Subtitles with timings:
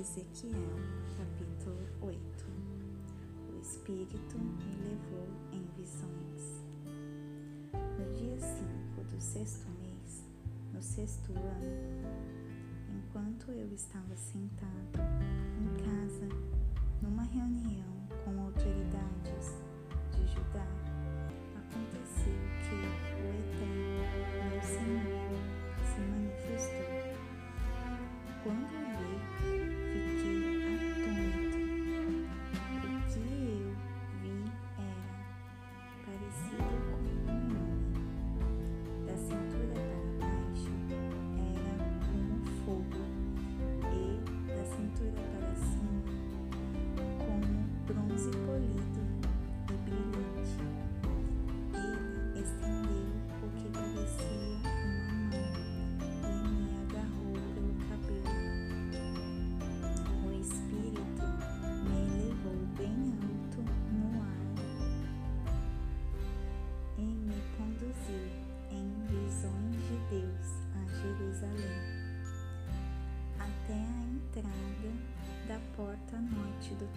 [0.00, 0.78] Ezequiel,
[1.18, 2.18] capítulo 8
[3.52, 6.64] O Espírito me levou em visões.
[7.74, 10.24] No dia 5 do sexto mês,
[10.72, 15.00] no sexto ano, enquanto eu estava sentado
[15.60, 16.28] em casa,
[17.02, 19.09] numa reunião com autoridades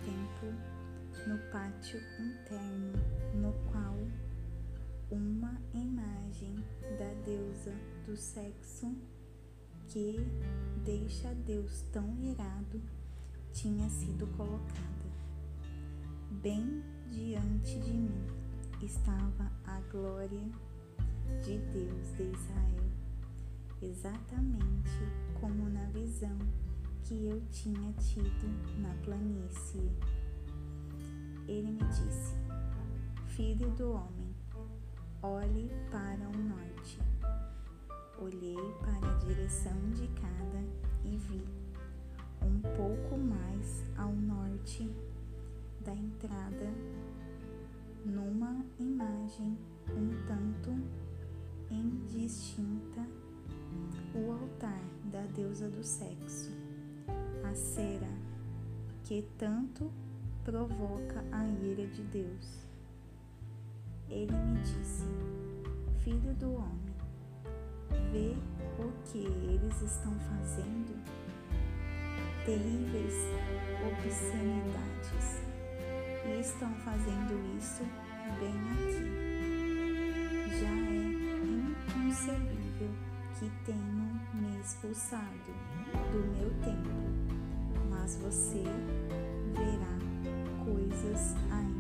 [0.02, 0.54] templo,
[1.28, 2.94] no pátio interno,
[3.36, 3.96] no qual
[5.12, 6.56] uma imagem
[6.98, 7.74] da deusa
[8.06, 8.96] do sexo
[9.88, 10.18] que
[10.84, 12.82] deixa Deus tão irado
[13.52, 14.84] tinha sido colocada.
[16.42, 18.26] Bem diante de mim
[18.82, 20.50] estava a glória
[21.44, 22.84] de Deus de Israel,
[23.82, 24.90] exatamente
[25.40, 26.38] como na visão
[27.04, 28.48] que eu tinha tido
[28.80, 29.92] na planície.
[31.48, 32.36] Ele me disse:
[33.28, 34.34] Filho do homem,
[35.22, 37.00] olhe para o norte.
[38.20, 40.64] Olhei para a direção indicada
[41.04, 41.44] e vi,
[42.42, 44.90] um pouco mais ao norte
[45.82, 46.72] da entrada,
[48.06, 49.58] numa imagem
[49.90, 50.72] um tanto
[51.70, 53.06] indistinta,
[54.16, 56.63] o altar da deusa do sexo
[57.44, 58.10] a cera
[59.04, 59.92] que tanto
[60.44, 62.68] provoca a ira de Deus.
[64.10, 65.06] Ele me disse:
[66.00, 66.96] Filho do homem,
[68.12, 68.36] vê
[68.82, 71.02] o que eles estão fazendo?
[72.46, 73.14] Terríveis
[73.88, 75.44] obscenidades.
[76.26, 77.84] E estão fazendo isso
[78.40, 79.04] bem aqui.
[80.60, 81.04] Já é
[82.04, 85.54] inconcebível que tenham me expulsado
[86.12, 87.04] do meu templo
[87.90, 88.64] mas você
[89.54, 89.98] verá
[90.66, 91.73] coisas ainda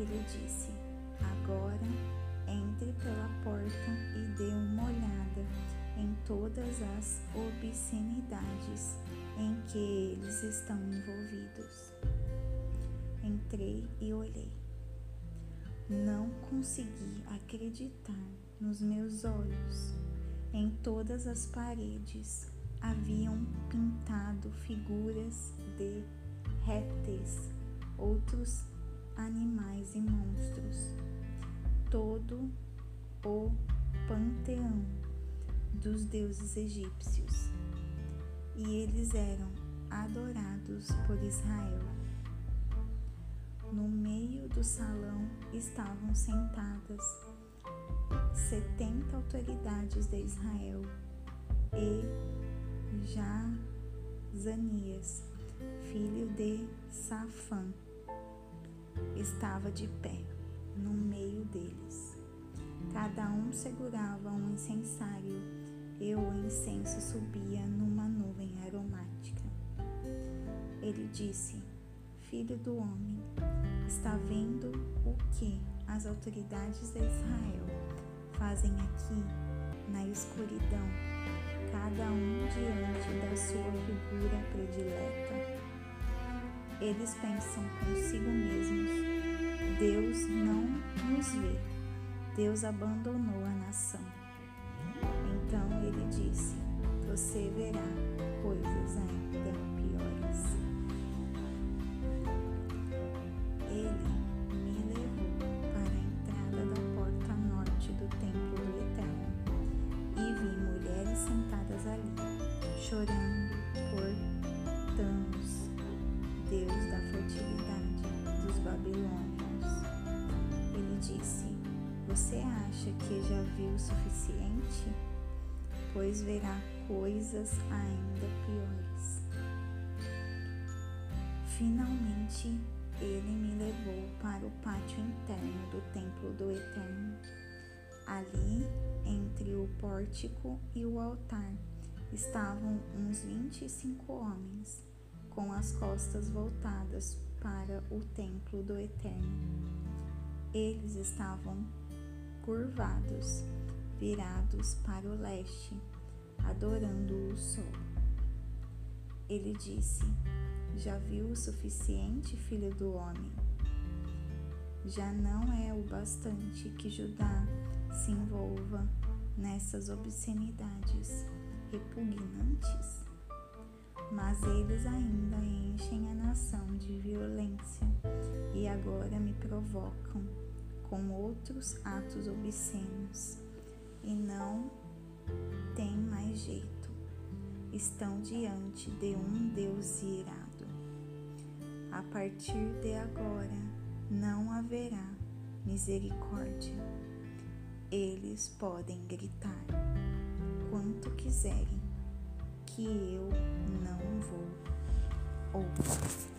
[0.00, 0.70] Ele disse:
[1.20, 1.76] Agora
[2.48, 5.44] entre pela porta e dê uma olhada
[5.98, 8.96] em todas as obscenidades
[9.36, 11.92] em que eles estão envolvidos.
[13.22, 14.50] Entrei e olhei.
[15.86, 18.24] Não consegui acreditar
[18.58, 19.92] nos meus olhos.
[20.54, 22.50] Em todas as paredes
[22.80, 26.02] haviam pintado figuras de
[26.64, 27.50] répteis,
[27.98, 28.69] outros
[29.20, 30.96] animais e monstros.
[31.90, 32.50] Todo
[33.24, 33.50] o
[34.08, 34.84] panteão
[35.74, 37.50] dos deuses egípcios,
[38.56, 39.50] e eles eram
[39.90, 41.82] adorados por Israel.
[43.72, 47.02] No meio do salão estavam sentadas
[48.34, 50.82] setenta autoridades de Israel
[51.72, 52.02] e
[54.32, 55.22] Jazanias,
[55.92, 57.72] filho de Safã,
[59.20, 60.18] estava de pé
[60.76, 62.16] no meio deles.
[62.92, 65.42] Cada um segurava um incensário
[66.00, 69.42] e o incenso subia numa nuvem aromática.
[70.80, 71.62] Ele disse:
[72.20, 73.18] Filho do homem,
[73.86, 74.72] está vendo
[75.04, 77.66] o que as autoridades de Israel
[78.32, 79.22] fazem aqui
[79.92, 80.88] na escuridão,
[81.70, 85.59] cada um diante da sua figura predileta?
[86.80, 88.90] Eles pensam consigo mesmos:
[89.78, 90.62] Deus não
[91.10, 91.58] nos vê.
[92.34, 94.00] Deus abandonou a nação.
[95.30, 96.54] Então ele disse:
[97.06, 97.84] Você verá
[98.42, 100.46] coisas ainda piores.
[103.68, 103.90] Ele
[104.54, 109.28] me levou para a entrada da porta norte do templo do Eterno
[110.16, 112.14] e vi mulheres sentadas ali,
[112.80, 113.54] chorando,
[113.90, 114.40] por
[114.90, 115.59] cortando
[116.50, 118.02] deus da fertilidade
[118.44, 119.70] dos babilônios.
[120.74, 121.46] Ele disse:
[122.08, 124.92] Você acha que já viu o suficiente?
[125.92, 129.22] Pois verá coisas ainda piores.
[131.56, 132.60] Finalmente,
[133.00, 137.16] ele me levou para o pátio interno do templo do Eterno.
[138.06, 138.66] Ali,
[139.06, 141.52] entre o pórtico e o altar,
[142.12, 144.82] estavam uns vinte e cinco homens,
[145.30, 149.70] com as costas voltadas para o templo do Eterno.
[150.52, 151.64] Eles estavam
[152.42, 153.44] curvados,
[153.98, 155.74] virados para o leste,
[156.44, 157.64] adorando o sol.
[159.28, 160.04] Ele disse:
[160.76, 163.32] Já viu o suficiente, filho do homem?
[164.86, 167.46] Já não é o bastante que Judá
[167.92, 168.88] se envolva
[169.36, 171.24] nessas obscenidades
[171.70, 173.09] repugnantes?
[174.30, 177.84] Mas eles ainda enchem a nação de violência
[178.54, 180.22] e agora me provocam
[180.88, 183.38] com outros atos obscenos
[184.04, 184.70] e não
[185.74, 186.88] tem mais jeito.
[187.72, 190.68] Estão diante de um Deus irado.
[191.90, 193.58] A partir de agora
[194.08, 195.10] não haverá
[195.66, 196.78] misericórdia.
[197.90, 199.64] Eles podem gritar
[200.70, 201.80] quanto quiserem,
[202.76, 203.28] que eu
[203.82, 204.46] não vou
[205.54, 206.30] ouvir.